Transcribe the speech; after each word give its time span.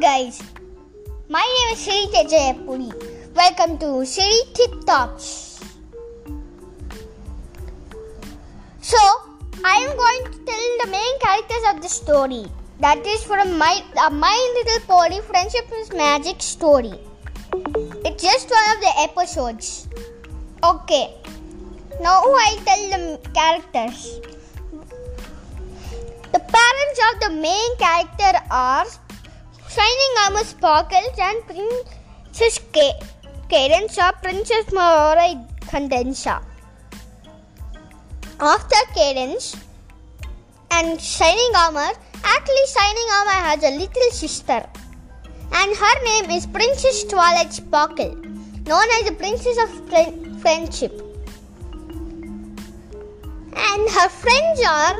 guys? 0.00 0.42
My 1.28 1.40
name 1.40 1.72
is 1.72 1.82
Sri 1.82 2.06
Tejayapuri. 2.12 2.92
Welcome 3.34 3.78
to 3.78 4.04
Sri 4.04 4.42
Tip 4.52 4.84
Tops. 4.84 5.60
So, 8.80 8.98
I 9.64 9.76
am 9.84 9.96
going 9.96 10.24
to 10.32 10.38
tell 10.44 10.66
the 10.82 10.88
main 10.90 11.18
characters 11.20 11.64
of 11.70 11.80
the 11.80 11.88
story. 11.88 12.44
That 12.80 13.06
is 13.06 13.22
from 13.24 13.56
my 13.56 13.82
uh, 13.96 14.10
My 14.10 14.36
Little 14.56 14.86
Pony 14.86 15.20
Friendship 15.22 15.72
is 15.80 15.90
Magic 15.92 16.42
story. 16.42 16.92
It's 18.04 18.22
just 18.22 18.50
one 18.50 18.68
of 18.74 18.80
the 18.82 18.92
episodes. 18.98 19.88
Okay, 20.62 21.14
now 22.02 22.20
I'll 22.20 22.60
tell 22.68 22.84
the 22.90 23.30
characters. 23.32 24.20
The 26.32 26.40
parents 26.40 27.00
of 27.08 27.20
the 27.20 27.30
main 27.40 27.76
character 27.78 28.32
are 28.50 28.84
Shining 29.76 30.14
Armor 30.24 30.44
Sparkles 30.44 31.18
and 31.18 31.42
Princess 31.48 32.60
K- 32.72 32.98
Cadance 33.50 33.98
or 33.98 34.12
Princess 34.22 34.72
Maura 34.72 35.26
Condensa. 35.70 36.42
After 38.40 38.80
Cadance 38.94 39.54
and 40.70 40.98
Shining 40.98 41.52
Armor, 41.54 41.92
actually 42.24 42.66
Shining 42.74 43.08
Armor 43.18 43.40
has 43.48 43.64
a 43.64 43.76
little 43.76 44.10
sister 44.12 44.64
and 45.52 45.76
her 45.76 46.04
name 46.04 46.30
is 46.30 46.46
Princess 46.46 47.04
Twilight 47.04 47.52
Sparkle, 47.52 48.14
known 48.66 48.88
as 48.98 49.08
the 49.10 49.14
Princess 49.18 49.58
of 49.58 49.70
Fri- 49.90 50.38
Friendship. 50.40 51.02
And 53.68 53.90
her 53.90 54.08
friends 54.08 54.60
are 54.66 54.96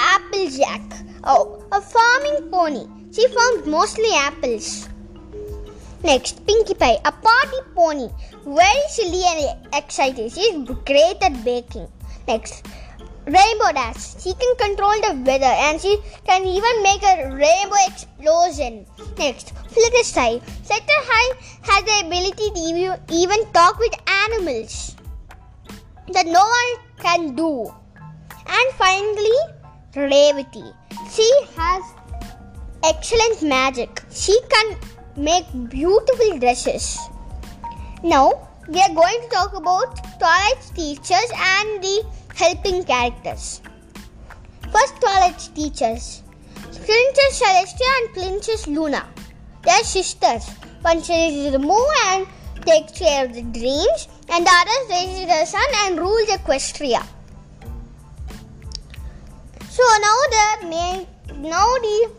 Applejack, 0.00 0.82
oh, 1.22 1.64
a 1.70 1.80
farming 1.80 2.50
pony. 2.50 2.97
She 3.18 3.26
found 3.26 3.66
mostly 3.66 4.14
apples. 4.14 4.88
Next, 6.04 6.46
Pinkie 6.46 6.74
Pie, 6.74 7.00
a 7.04 7.10
party 7.10 7.60
pony, 7.74 8.10
very 8.46 8.84
silly 8.90 9.24
and 9.26 9.74
excited. 9.74 10.30
She 10.30 10.42
is 10.42 10.70
great 10.86 11.20
at 11.20 11.44
baking. 11.44 11.88
Next, 12.28 12.64
Rainbow 13.26 13.72
Dash. 13.72 14.22
She 14.22 14.34
can 14.34 14.54
control 14.54 14.94
the 15.00 15.20
weather 15.26 15.52
and 15.66 15.80
she 15.80 15.98
can 16.28 16.46
even 16.46 16.80
make 16.84 17.02
a 17.02 17.28
rainbow 17.34 17.80
explosion. 17.88 18.86
Next, 19.18 19.52
Fluttershy. 19.74 20.40
Fluttershy 20.68 21.26
has 21.62 21.82
the 21.90 21.98
ability 22.06 22.50
to 22.54 22.60
even- 23.20 23.52
talk 23.52 23.80
with 23.80 24.00
animals 24.22 24.94
that 26.12 26.34
no 26.38 26.46
one 26.60 26.72
can 27.00 27.34
do. 27.34 27.52
And 28.46 28.74
finally, 28.84 29.38
Rarity. 29.96 30.68
She 31.12 31.28
has 31.56 31.82
excellent 32.84 33.42
magic. 33.42 34.02
She 34.10 34.38
can 34.48 34.76
make 35.16 35.46
beautiful 35.68 36.38
dresses. 36.38 36.98
Now, 38.02 38.48
we 38.68 38.80
are 38.80 38.94
going 38.94 39.20
to 39.22 39.28
talk 39.28 39.54
about 39.54 39.96
Twilight's 40.18 40.70
teachers 40.70 41.30
and 41.34 41.82
the 41.82 42.04
helping 42.34 42.84
characters. 42.84 43.60
First, 44.72 45.00
Twilight's 45.00 45.48
teachers 45.48 46.22
Princess 46.88 47.42
Celestia 47.42 47.88
and 48.00 48.12
Princess 48.14 48.66
Luna. 48.66 49.06
They 49.62 49.72
are 49.72 49.84
sisters. 49.84 50.48
One 50.80 50.98
raises 50.98 51.52
the 51.52 51.58
moon 51.58 51.86
and 52.06 52.26
takes 52.64 52.98
care 52.98 53.26
of 53.26 53.34
the 53.34 53.42
dreams, 53.42 54.08
and 54.30 54.46
the 54.46 54.50
other 54.50 54.78
raises 54.88 55.26
the 55.26 55.44
sun 55.44 55.68
and 55.84 55.98
rules 55.98 56.28
Equestria. 56.28 57.04
So 59.68 59.82
now 60.00 60.18
the 60.36 60.66
main, 60.68 61.06
now 61.42 61.66
the 61.74 62.10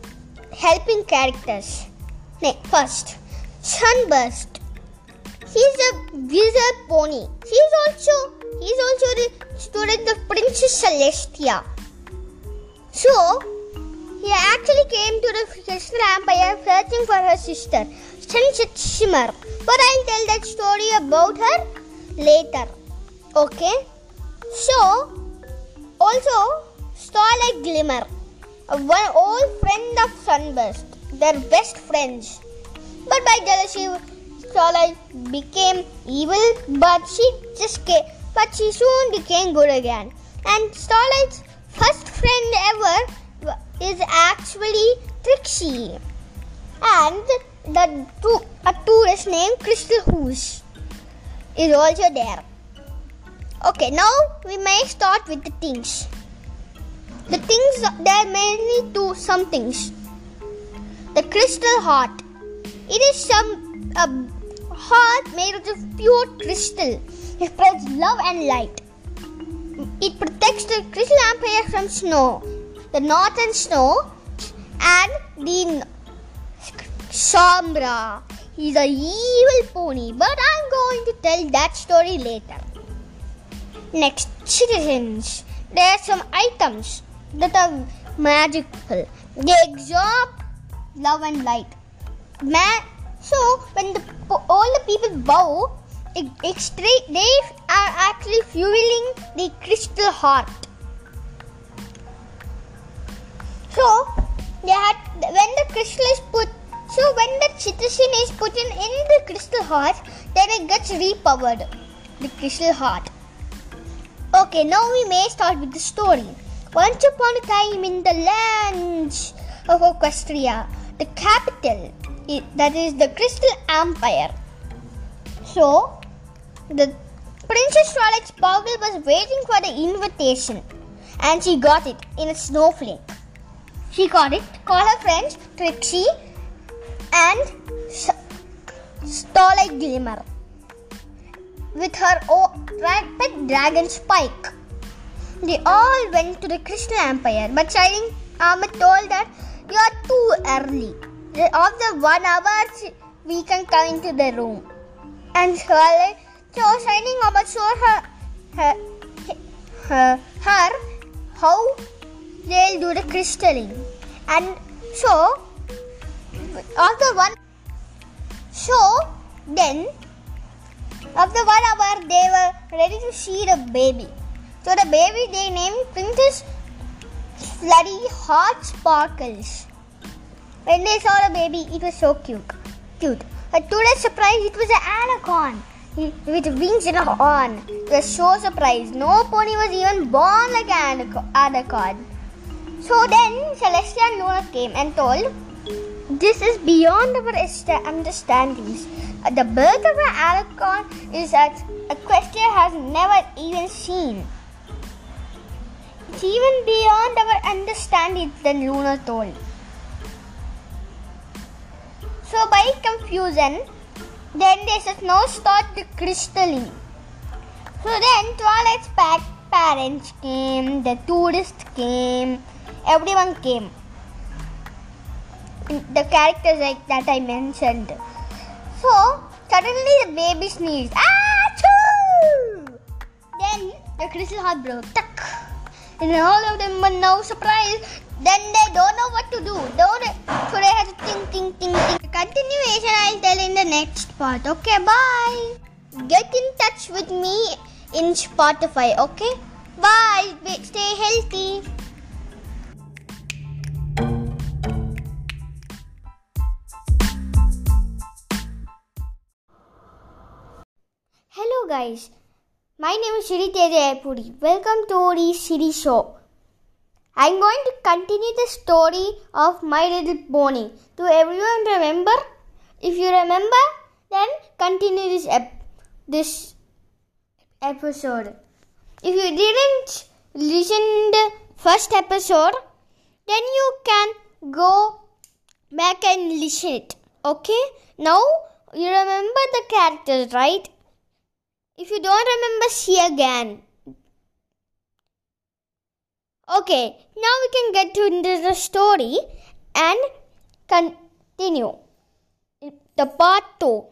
helping 0.52 1.04
characters. 1.04 1.86
First, 2.64 3.16
Sunburst. 3.62 4.60
He's 5.52 5.76
a 5.88 5.92
wizard 6.12 6.76
pony. 6.88 7.26
He's 7.44 7.72
also 7.82 8.14
he's 8.60 8.80
also 8.86 9.08
the 9.20 9.28
student 9.58 10.08
of 10.08 10.28
Princess 10.28 10.82
Celestia. 10.82 11.64
So 12.92 13.14
he 14.22 14.32
actually 14.32 14.86
came 14.90 15.20
to 15.20 15.30
the 15.38 15.62
Crystal 15.64 15.98
Empire 16.14 16.56
searching 16.64 17.04
for 17.06 17.14
her 17.14 17.36
sister, 17.36 17.84
Sunset 18.20 18.76
Shimmer. 18.76 19.32
But 19.66 19.78
I'll 19.86 20.04
tell 20.10 20.26
that 20.28 20.44
story 20.44 20.90
about 21.00 21.36
her 21.36 21.66
later. 22.16 22.66
Okay? 23.36 23.74
So 24.54 25.30
also 26.00 26.64
Starlight 26.94 27.62
Glimmer, 27.62 28.06
one 28.78 29.08
old 29.14 29.60
friend 29.60 29.98
of 30.04 30.10
Sunburst. 30.22 30.86
They're 31.18 31.40
best 31.50 31.76
friends. 31.76 32.40
But 33.08 33.24
by 33.24 33.38
jealousy, 33.44 33.88
Starlight 34.50 34.96
became 35.30 35.84
evil, 36.06 36.42
but 36.68 37.06
she 37.06 37.28
just 37.58 37.84
came, 37.86 38.04
but 38.34 38.54
she 38.54 38.70
soon 38.72 39.10
became 39.12 39.54
good 39.54 39.70
again. 39.70 40.12
And 40.46 40.74
Starlight's 40.74 41.42
first 41.68 42.08
friend 42.08 42.54
ever 42.70 43.56
is 43.80 44.00
actually 44.08 44.94
Trixie, 45.22 45.98
and 46.82 47.22
the 47.64 48.06
two, 48.22 48.40
a 48.66 48.74
tourist 48.86 49.26
named 49.26 49.58
Crystal 49.60 50.02
Who's 50.02 50.62
is 51.56 51.72
also 51.72 52.12
there. 52.12 52.42
Okay, 53.66 53.90
now 53.90 54.12
we 54.44 54.56
may 54.58 54.82
start 54.86 55.28
with 55.28 55.44
the 55.44 55.50
things. 55.60 56.08
The 57.30 57.38
things 57.38 57.82
there 58.00 58.26
mainly 58.26 58.92
two 58.92 59.14
some 59.14 59.46
things. 59.46 59.92
The 61.14 61.22
crystal 61.22 61.80
heart. 61.80 62.22
It 62.88 63.00
is 63.08 63.16
some 63.24 63.92
a 63.94 64.06
heart 64.74 65.26
made 65.36 65.54
out 65.54 65.68
of 65.68 65.78
pure 65.96 66.26
crystal. 66.42 67.00
It 67.40 67.52
spreads 67.52 67.88
love 67.90 68.18
and 68.24 68.48
light. 68.48 68.80
It 70.00 70.18
protects 70.18 70.64
the 70.64 70.84
crystal 70.90 71.22
empire 71.28 71.62
from 71.70 71.88
snow, 71.88 72.42
the 72.92 73.00
northern 73.00 73.52
snow, 73.54 74.10
and 74.80 75.12
the 75.38 75.86
Sombra. 77.10 78.22
He's 78.56 78.74
a 78.74 78.86
evil 78.88 79.60
pony, 79.72 80.12
but 80.12 80.36
I'm 80.50 80.66
going 80.78 81.04
to 81.04 81.14
tell 81.22 81.44
that 81.50 81.76
story 81.76 82.18
later. 82.18 82.58
Next, 83.92 84.28
citizens. 84.48 85.44
There 85.72 85.92
are 85.92 85.98
some 85.98 86.24
items 86.32 87.02
that 87.34 87.54
are 87.54 87.86
magical. 88.18 89.08
They 89.36 89.54
absorb 89.68 90.28
love 90.96 91.22
and 91.22 91.44
light. 91.44 91.66
Ma- 92.42 92.82
so 93.20 93.36
when 93.74 93.92
the 93.92 94.02
all 94.48 94.72
the 94.78 94.82
people 94.86 95.16
bow, 95.18 95.70
they 96.14 97.34
are 97.68 97.90
actually 98.08 98.40
fueling 98.48 99.12
the 99.36 99.50
crystal 99.62 100.10
heart. 100.10 100.48
So 103.70 104.08
they 104.64 104.72
had 104.72 104.96
when 105.20 105.50
the 105.60 105.66
crystal 105.72 106.04
is 106.12 106.20
put. 106.32 106.48
So 106.90 107.14
when 107.14 107.38
the 107.38 107.50
citizen 107.58 108.06
is 108.24 108.32
put 108.32 108.56
in 108.56 108.66
in 108.66 108.92
the 109.12 109.22
crystal 109.26 109.62
heart, 109.62 109.96
then 110.34 110.48
it 110.50 110.68
gets 110.68 110.90
repowered. 110.90 111.68
The 112.20 112.28
crystal 112.40 112.72
heart. 112.72 113.08
Okay, 114.34 114.64
now 114.64 114.82
we 114.92 115.04
may 115.08 115.26
start 115.28 115.58
with 115.60 115.72
the 115.72 115.78
story. 115.78 116.26
Once 116.72 117.04
upon 117.04 117.36
a 117.36 117.40
time 117.40 117.84
in 117.84 118.00
the 118.04 118.12
lands 118.12 119.34
of 119.68 119.82
oh, 119.82 119.92
Equestria, 119.92 120.68
oh, 120.68 120.76
the 120.98 121.04
capital, 121.16 121.92
that 122.54 122.76
is 122.76 122.94
the 122.94 123.08
Crystal 123.08 123.50
Empire. 123.68 124.32
So, 125.44 125.98
the 126.68 126.94
Princess 127.48 127.92
Twilight 127.92 128.28
Sparkle 128.28 128.76
was 128.82 129.04
waiting 129.04 129.40
for 129.46 129.60
the 129.60 129.74
invitation 129.82 130.62
and 131.22 131.42
she 131.42 131.56
got 131.56 131.88
it 131.88 131.96
in 132.16 132.28
a 132.28 132.34
snowflake. 132.36 133.00
She 133.90 134.06
got 134.06 134.32
it, 134.32 134.44
called 134.64 134.88
her 134.88 135.00
friends 135.00 135.38
Trixie 135.56 136.06
and 137.12 137.40
Starlight 139.04 139.76
Glimmer 139.80 140.22
with 141.74 141.96
her 141.96 142.20
own 142.30 142.64
pet 143.18 143.48
dragon 143.48 143.88
Spike. 143.88 144.59
They 145.42 145.58
all 145.64 146.10
went 146.12 146.42
to 146.42 146.48
the 146.48 146.58
Crystal 146.58 146.98
Empire, 147.00 147.48
but 147.54 147.72
Shining 147.72 148.14
Armor 148.38 148.66
told 148.66 149.08
that 149.08 149.26
you 149.70 149.76
are 149.76 149.94
too 150.06 150.34
early. 150.46 150.94
After 151.52 151.96
one 151.98 152.24
hour, 152.24 152.64
we 153.24 153.42
can 153.44 153.64
come 153.64 153.94
into 153.94 154.12
the 154.12 154.36
room. 154.36 154.68
And 155.34 155.56
Charlotte, 155.56 156.18
so 156.52 156.60
Shining 156.84 157.18
Armor 157.24 157.46
showed 157.46 157.78
her, 157.86 158.02
her, 158.56 158.74
her, 159.88 160.20
her 160.42 160.70
how 161.34 161.56
they'll 162.46 162.80
do 162.80 162.92
the 162.92 163.06
crystalling. 163.08 163.72
And 164.28 164.54
so, 164.94 165.40
after 166.78 167.14
one, 167.14 167.32
so 168.52 168.78
then 169.46 169.88
after 171.16 171.44
one 171.44 171.62
hour, 171.70 172.02
they 172.06 172.26
were 172.36 172.78
ready 172.78 172.98
to 173.06 173.12
see 173.12 173.46
the 173.46 173.56
baby. 173.72 174.08
So 174.62 174.74
the 174.76 174.86
baby 174.90 175.32
they 175.32 175.48
named 175.48 175.86
Princess 175.92 176.44
Flurry 177.60 178.00
Heart 178.10 178.62
Sparkles. 178.62 179.66
When 180.64 180.84
they 180.84 180.98
saw 180.98 181.14
the 181.26 181.32
baby, 181.32 181.64
it 181.74 181.82
was 181.82 181.94
so 181.94 182.12
cute. 182.14 182.44
Cute. 182.98 183.22
But 183.50 183.70
to 183.70 183.76
their 183.76 183.96
surprise, 183.96 184.44
it 184.44 184.54
was 184.54 184.68
an 184.68 184.82
alicorn 184.98 185.56
with 185.96 186.46
wings 186.58 186.84
and 186.84 186.98
a 186.98 187.04
horn. 187.04 187.62
They 187.66 187.96
were 187.96 188.02
so 188.02 188.36
surprised. 188.38 188.94
No 188.94 189.24
pony 189.30 189.56
was 189.56 189.72
even 189.72 190.10
born 190.10 190.52
like 190.52 190.68
an 190.68 191.10
alicorn. 191.32 192.04
So 192.82 193.06
then 193.06 193.54
Celestia 193.56 194.04
and 194.10 194.18
Luna 194.20 194.46
came 194.52 194.72
and 194.74 194.94
told, 194.94 195.24
This 196.20 196.42
is 196.42 196.58
beyond 196.58 197.16
our 197.16 197.86
understandings. 197.86 198.86
The 199.24 199.44
birth 199.44 199.84
of 199.92 199.96
an 200.06 200.14
alicorn 200.28 201.14
is 201.14 201.30
that 201.30 201.56
Equestria 201.88 202.52
has 202.60 202.74
never 202.74 203.26
even 203.38 203.66
seen. 203.68 204.26
It's 206.12 206.24
even 206.24 206.54
beyond 206.66 207.18
our 207.18 207.50
understanding, 207.52 208.32
then 208.42 208.66
Luna 208.66 208.98
told. 209.06 209.32
So 212.24 212.50
by 212.50 212.72
confusion, 212.82 213.60
then 214.34 214.58
they 214.66 214.78
said 214.80 215.02
now 215.02 215.24
start 215.26 215.66
the 215.76 215.84
crystalling. 215.96 216.68
So 217.84 217.90
then 218.06 218.24
Twilight's 218.40 218.88
pack 218.96 219.20
parents 219.52 220.12
came, 220.20 220.82
the 220.82 220.98
tourists 221.06 221.64
came, 221.76 222.42
everyone 222.88 223.36
came. 223.36 223.70
The 225.68 226.04
characters 226.10 226.58
like 226.58 226.84
that 226.88 227.04
I 227.06 227.20
mentioned. 227.20 227.94
So 228.82 229.22
suddenly 229.48 229.96
the 230.06 230.12
baby 230.16 230.48
sneezed. 230.48 230.92
Ah! 230.96 231.20
Then 233.38 233.72
the 233.98 234.08
crystal 234.10 234.38
heart 234.38 234.64
broke. 234.64 234.92
Tuck. 234.92 235.39
And 236.00 236.12
all 236.12 236.44
of 236.50 236.58
them 236.58 236.80
were 236.80 236.98
no 236.98 237.20
surprise, 237.22 238.00
Then 238.22 238.40
they 238.52 238.66
don't 238.74 238.96
know 238.96 239.10
what 239.12 239.30
to 239.32 239.38
do. 239.40 239.54
Don't 239.76 240.04
so 240.50 240.56
they 240.56 240.72
have 240.78 240.88
to 240.88 241.04
think, 241.04 241.28
think, 241.32 241.58
think, 241.58 241.76
think. 241.76 242.12
Continuation 242.12 242.92
I'll 243.02 243.20
tell 243.20 243.38
in 243.38 243.54
the 243.54 243.64
next 243.64 244.16
part. 244.18 244.46
Okay, 244.46 244.78
bye. 244.84 245.56
Get 246.06 246.34
in 246.40 246.46
touch 246.58 246.90
with 246.90 247.10
me 247.10 247.56
in 247.94 248.12
Spotify. 248.12 248.96
Okay, 248.98 249.32
bye. 249.80 250.34
Stay 250.62 250.90
healthy. 251.02 251.62
Hello 261.28 261.68
guys, 261.68 262.10
my 262.82 262.92
name 263.00 263.16
is 263.20 263.26
Shri 263.28 263.46
Teja 263.54 264.00
Welcome 264.40 264.78
to 264.90 264.98
the 265.14 265.34
Shri 265.38 265.70
Show. 265.70 266.16
I'm 267.14 267.38
going 267.38 267.62
to 267.66 267.72
continue 267.82 268.32
the 268.38 268.46
story 268.48 269.06
of 269.34 269.62
My 269.62 269.82
Little 269.86 270.22
Pony. 270.32 270.70
Do 270.96 271.04
everyone 271.04 271.66
remember? 271.66 272.16
If 272.80 272.96
you 272.96 273.10
remember, 273.10 273.62
then 274.10 274.26
continue 274.58 275.10
this 275.10 275.26
ep- 275.28 275.62
this 276.08 276.54
episode. 277.60 278.34
If 279.02 279.14
you 279.14 279.28
didn't 279.42 280.08
listen 280.32 280.88
the 281.18 281.30
first 281.58 281.92
episode, 281.92 282.54
then 283.26 283.54
you 283.58 283.72
can 283.84 284.14
go 284.50 285.00
back 285.70 286.02
and 286.02 286.40
listen 286.40 286.76
it. 286.80 286.96
Okay? 287.26 287.62
Now 287.98 288.22
you 288.72 288.88
remember 288.88 289.48
the 289.58 289.64
characters, 289.68 290.32
right? 290.32 290.66
If 291.82 291.90
you 291.90 291.98
don't 291.98 292.28
remember, 292.34 292.66
see 292.68 292.98
again. 293.06 293.62
Okay, 296.58 296.84
now 297.16 297.34
we 297.42 297.48
can 297.54 297.72
get 297.72 297.94
to 297.94 298.22
the 298.22 298.52
story 298.52 299.18
and 299.74 299.98
continue. 300.68 301.78
The 302.96 303.06
part 303.06 303.44
two. 303.58 303.86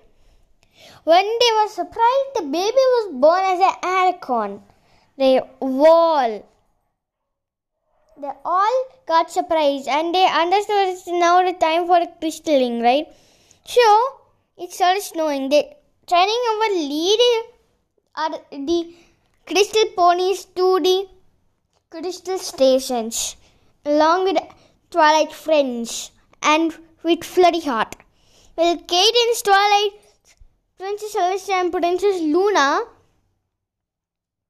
When 1.05 1.25
they 1.25 1.51
were 1.59 1.69
surprised, 1.69 2.31
the 2.35 2.43
baby 2.43 2.85
was 2.97 3.15
born 3.15 3.43
as 3.55 3.61
an 3.61 3.77
alicorn. 3.83 4.61
They 5.17 5.41
all, 5.61 6.47
they 8.21 8.33
all 8.45 8.85
got 9.07 9.31
surprised 9.31 9.89
and 9.89 10.15
they 10.15 10.27
understood 10.27 10.89
it's 10.89 11.07
now 11.07 11.43
the 11.43 11.55
time 11.55 11.87
for 11.87 12.01
crystalling, 12.21 12.83
right? 12.83 13.07
So 13.65 13.81
it 14.59 14.73
started 14.73 15.03
snowing. 15.03 15.49
They 15.49 15.75
turning 16.07 16.43
over 16.53 16.75
lead 16.75 17.21
are 18.19 18.31
the 18.51 18.79
crystal 19.47 19.89
ponies 19.97 20.45
to 20.59 20.67
the 20.87 20.97
crystal 21.91 22.39
stations 22.39 23.37
along 23.85 24.25
with 24.25 24.39
Twilight 24.91 25.33
friends 25.33 26.11
and 26.43 26.75
with 27.03 27.25
Flurry 27.25 27.61
Heart. 27.61 27.97
Well, 28.57 28.77
Kate 28.77 29.19
and 29.25 29.45
Twilight, 29.45 29.93
Princess 30.79 31.15
Celestia, 31.15 31.61
and 31.61 31.73
Princess 31.73 32.21
Luna, 32.21 32.81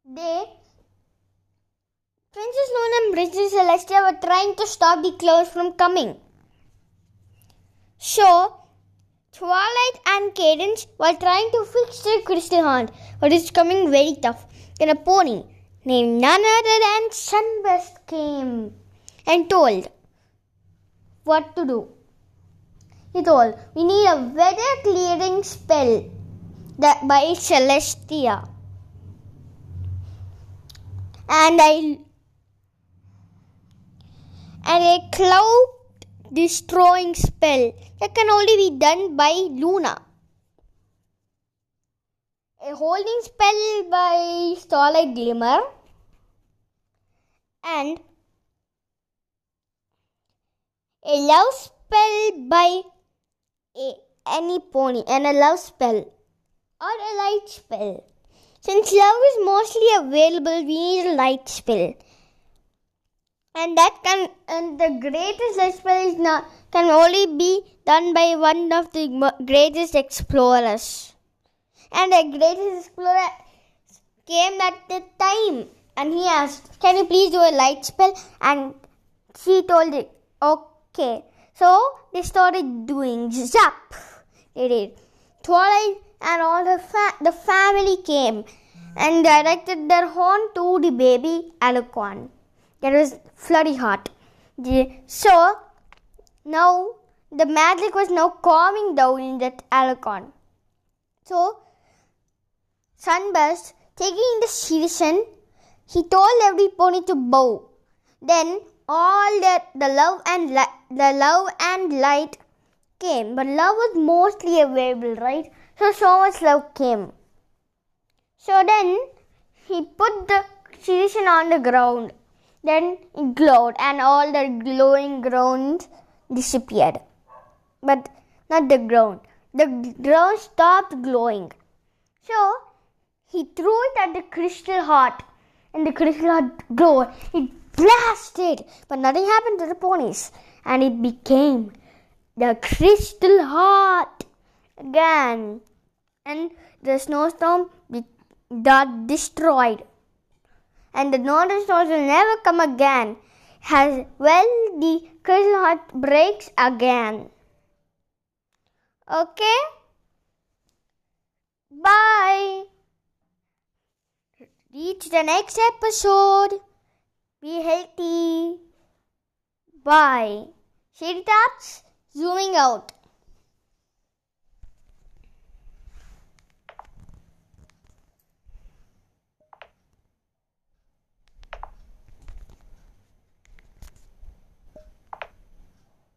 they 0.05 0.45
Princess 2.33 2.71
Luna 2.77 2.97
and 3.03 3.13
Princess 3.15 3.53
Celestia 3.53 4.01
were 4.07 4.19
trying 4.27 4.55
to 4.57 4.67
stop 4.67 5.03
the 5.03 5.13
clouds 5.13 5.51
from 5.51 5.73
coming. 5.73 6.17
So, 7.99 8.57
Twilight 9.39 9.99
and 10.05 10.35
Cadance, 10.35 10.89
while 10.97 11.15
trying 11.17 11.49
to 11.53 11.65
fix 11.65 12.03
the 12.03 12.23
crystal 12.25 12.61
horn, 12.61 12.89
but 13.21 13.33
it's 13.33 13.53
coming 13.53 13.89
very 13.89 14.17
tough. 14.21 14.45
Then 14.81 14.89
a 14.89 14.97
pony 14.97 15.45
named 15.85 16.21
none 16.21 16.41
other 16.41 16.79
than 16.85 17.13
Sunburst 17.13 18.05
came 18.09 18.75
and 19.29 19.49
told 19.49 19.89
what 21.23 21.55
to 21.55 21.65
do. 21.65 21.89
He 23.13 23.23
told, 23.23 23.57
We 23.77 23.85
need 23.85 24.09
a 24.09 24.17
weather 24.17 24.73
clearing 24.83 25.45
spell 25.45 26.11
that 26.81 27.07
by 27.07 27.23
Celestia. 27.35 28.49
And 31.29 31.61
I 31.63 31.99
and 34.67 34.85
a 34.85 35.09
cloud 35.13 35.78
destroying 36.33 37.15
spell 37.15 37.73
that 38.01 38.15
can 38.15 38.31
only 38.31 38.57
be 38.57 38.79
done 38.79 39.17
by 39.17 39.33
Luna 39.33 40.03
a 42.61 42.75
holding 42.75 43.21
spell 43.23 43.85
by 43.89 44.55
Starlight 44.59 45.15
Glimmer 45.15 45.61
and 47.63 48.01
a 51.05 51.17
love 51.31 51.53
spell 51.55 52.49
by 52.49 52.83
a, 53.77 53.95
any 54.27 54.59
pony 54.59 55.05
and 55.07 55.27
a 55.27 55.33
love 55.33 55.61
spell 55.61 55.99
or 56.81 56.95
a 57.11 57.13
light 57.17 57.47
spell. 57.47 58.05
Since 58.61 58.93
love 58.93 59.23
is 59.31 59.45
mostly 59.45 59.89
available, 59.97 60.65
we 60.65 60.79
need 60.79 61.07
a 61.13 61.15
light 61.15 61.49
spell. 61.49 61.95
And 63.55 63.77
that 63.77 63.95
can 64.05 64.29
and 64.47 64.79
the 64.79 64.91
greatest 65.01 65.79
spell 65.79 66.09
is 66.09 66.17
not 66.17 66.45
can 66.71 66.91
only 66.91 67.27
be 67.37 67.63
done 67.87 68.15
by 68.15 68.37
one 68.37 68.73
of 68.73 68.93
the 68.93 69.07
greatest 69.45 69.95
explorers. 69.95 71.15
And 71.91 72.13
the 72.13 72.39
greatest 72.39 72.87
explorer 72.87 73.29
came 74.27 74.61
at 74.61 74.77
the 74.89 75.03
time 75.19 75.67
and 75.97 76.13
he 76.13 76.27
asked, 76.27 76.79
Can 76.81 76.97
you 76.97 77.07
please 77.07 77.31
do 77.31 77.39
a 77.39 77.51
light 77.51 77.85
spell? 77.85 78.15
And 78.41 78.75
she 79.43 79.63
told 79.63 79.95
it, 79.95 80.11
Okay. 80.43 81.25
So 81.55 81.71
they 82.13 82.23
started 82.23 82.87
doing 82.87 83.33
zap. 83.33 83.95
They 84.55 84.69
did. 84.69 84.91
Twilight 85.43 85.97
and 86.21 86.43
all 86.43 86.65
the, 86.65 86.79
fa- 86.79 87.17
the 87.21 87.33
family 87.33 87.97
came 88.03 88.45
and 88.97 89.25
directed 89.25 89.89
their 89.89 90.07
horn 90.09 90.41
to 90.55 90.81
the 90.81 90.91
baby 90.91 91.53
Alicorn. 91.61 92.29
That 92.81 92.93
was 92.93 93.17
Flurry 93.35 93.75
Heart. 93.75 94.11
So 95.07 95.59
now 96.45 96.89
the 97.31 97.47
magic 97.47 97.95
was 97.95 98.11
now 98.11 98.29
calming 98.31 98.95
down 98.95 99.21
in 99.21 99.39
that 99.39 99.69
Alicorn. 99.71 100.33
So 101.25 101.61
Sunburst, 102.97 103.75
taking 103.97 104.17
the 104.41 104.47
decision, 104.47 105.25
he 105.89 106.03
told 106.03 106.43
every 106.45 106.69
pony 106.69 107.03
to 107.05 107.15
bow. 107.15 107.69
Then 108.21 108.61
all 108.89 109.41
the, 109.41 109.63
the 109.75 109.89
love 109.89 110.23
and 110.27 110.55
li- 110.55 110.75
the 110.91 111.13
love 111.13 111.49
and 111.61 112.01
light 112.01 112.39
came, 112.99 113.37
but 113.37 113.47
love 113.47 113.77
was 113.77 113.97
mostly 113.97 114.61
available, 114.61 115.15
right? 115.17 115.53
So 115.79 115.93
so 115.93 116.19
much 116.21 116.43
love 116.43 116.75
came. 116.75 117.13
So 118.37 118.65
then 118.67 118.99
he 119.67 119.83
put 119.85 120.27
the 120.27 120.45
decision 120.73 121.29
on 121.29 121.51
the 121.51 121.59
ground. 121.59 122.13
Then 122.69 122.85
it 123.21 123.35
glowed, 123.41 123.75
and 123.89 124.01
all 124.09 124.27
the 124.37 124.45
glowing 124.65 125.15
ground 125.27 125.87
disappeared. 126.39 126.99
But 127.89 128.09
not 128.51 128.69
the 128.73 128.79
ground. 128.91 129.21
The 129.61 129.67
ground 130.07 130.39
stopped 130.47 130.95
glowing. 131.07 131.47
So 132.29 132.39
he 133.33 133.41
threw 133.57 133.77
it 133.87 133.97
at 134.05 134.13
the 134.17 134.25
crystal 134.35 134.83
heart, 134.91 135.23
and 135.73 135.87
the 135.87 135.95
crystal 136.01 136.31
heart 136.35 136.53
glowed. 136.81 137.09
It 137.39 137.47
blasted, 137.79 138.65
but 138.89 138.99
nothing 139.07 139.27
happened 139.35 139.59
to 139.61 139.67
the 139.73 139.81
ponies, 139.87 140.23
and 140.65 140.83
it 140.89 141.01
became 141.09 141.73
the 142.43 142.51
crystal 142.69 143.37
heart 143.55 144.25
again, 144.87 145.61
and 146.27 146.51
the 146.83 146.99
snowstorm 146.99 147.71
got 148.69 149.07
destroyed, 149.13 149.81
and 150.95 151.13
the 151.13 151.19
northern 151.19 151.63
stars 151.65 151.89
will 151.89 152.07
never 152.07 152.37
come 152.43 152.61
again. 152.61 153.17
As 153.71 154.07
well, 154.19 154.47
the 154.79 155.09
crystal 155.23 155.61
heart 155.61 155.93
breaks 155.93 156.51
again. 156.57 157.31
Okay? 159.11 159.59
Bye. 161.71 162.65
Reach 164.73 165.09
the 165.11 165.23
next 165.23 165.59
episode. 165.59 166.61
Be 167.41 167.63
healthy. 167.63 168.59
Bye. 169.83 170.47
Shady 170.93 171.23
Taps 171.25 171.83
zooming 172.15 172.57
out. 172.57 172.93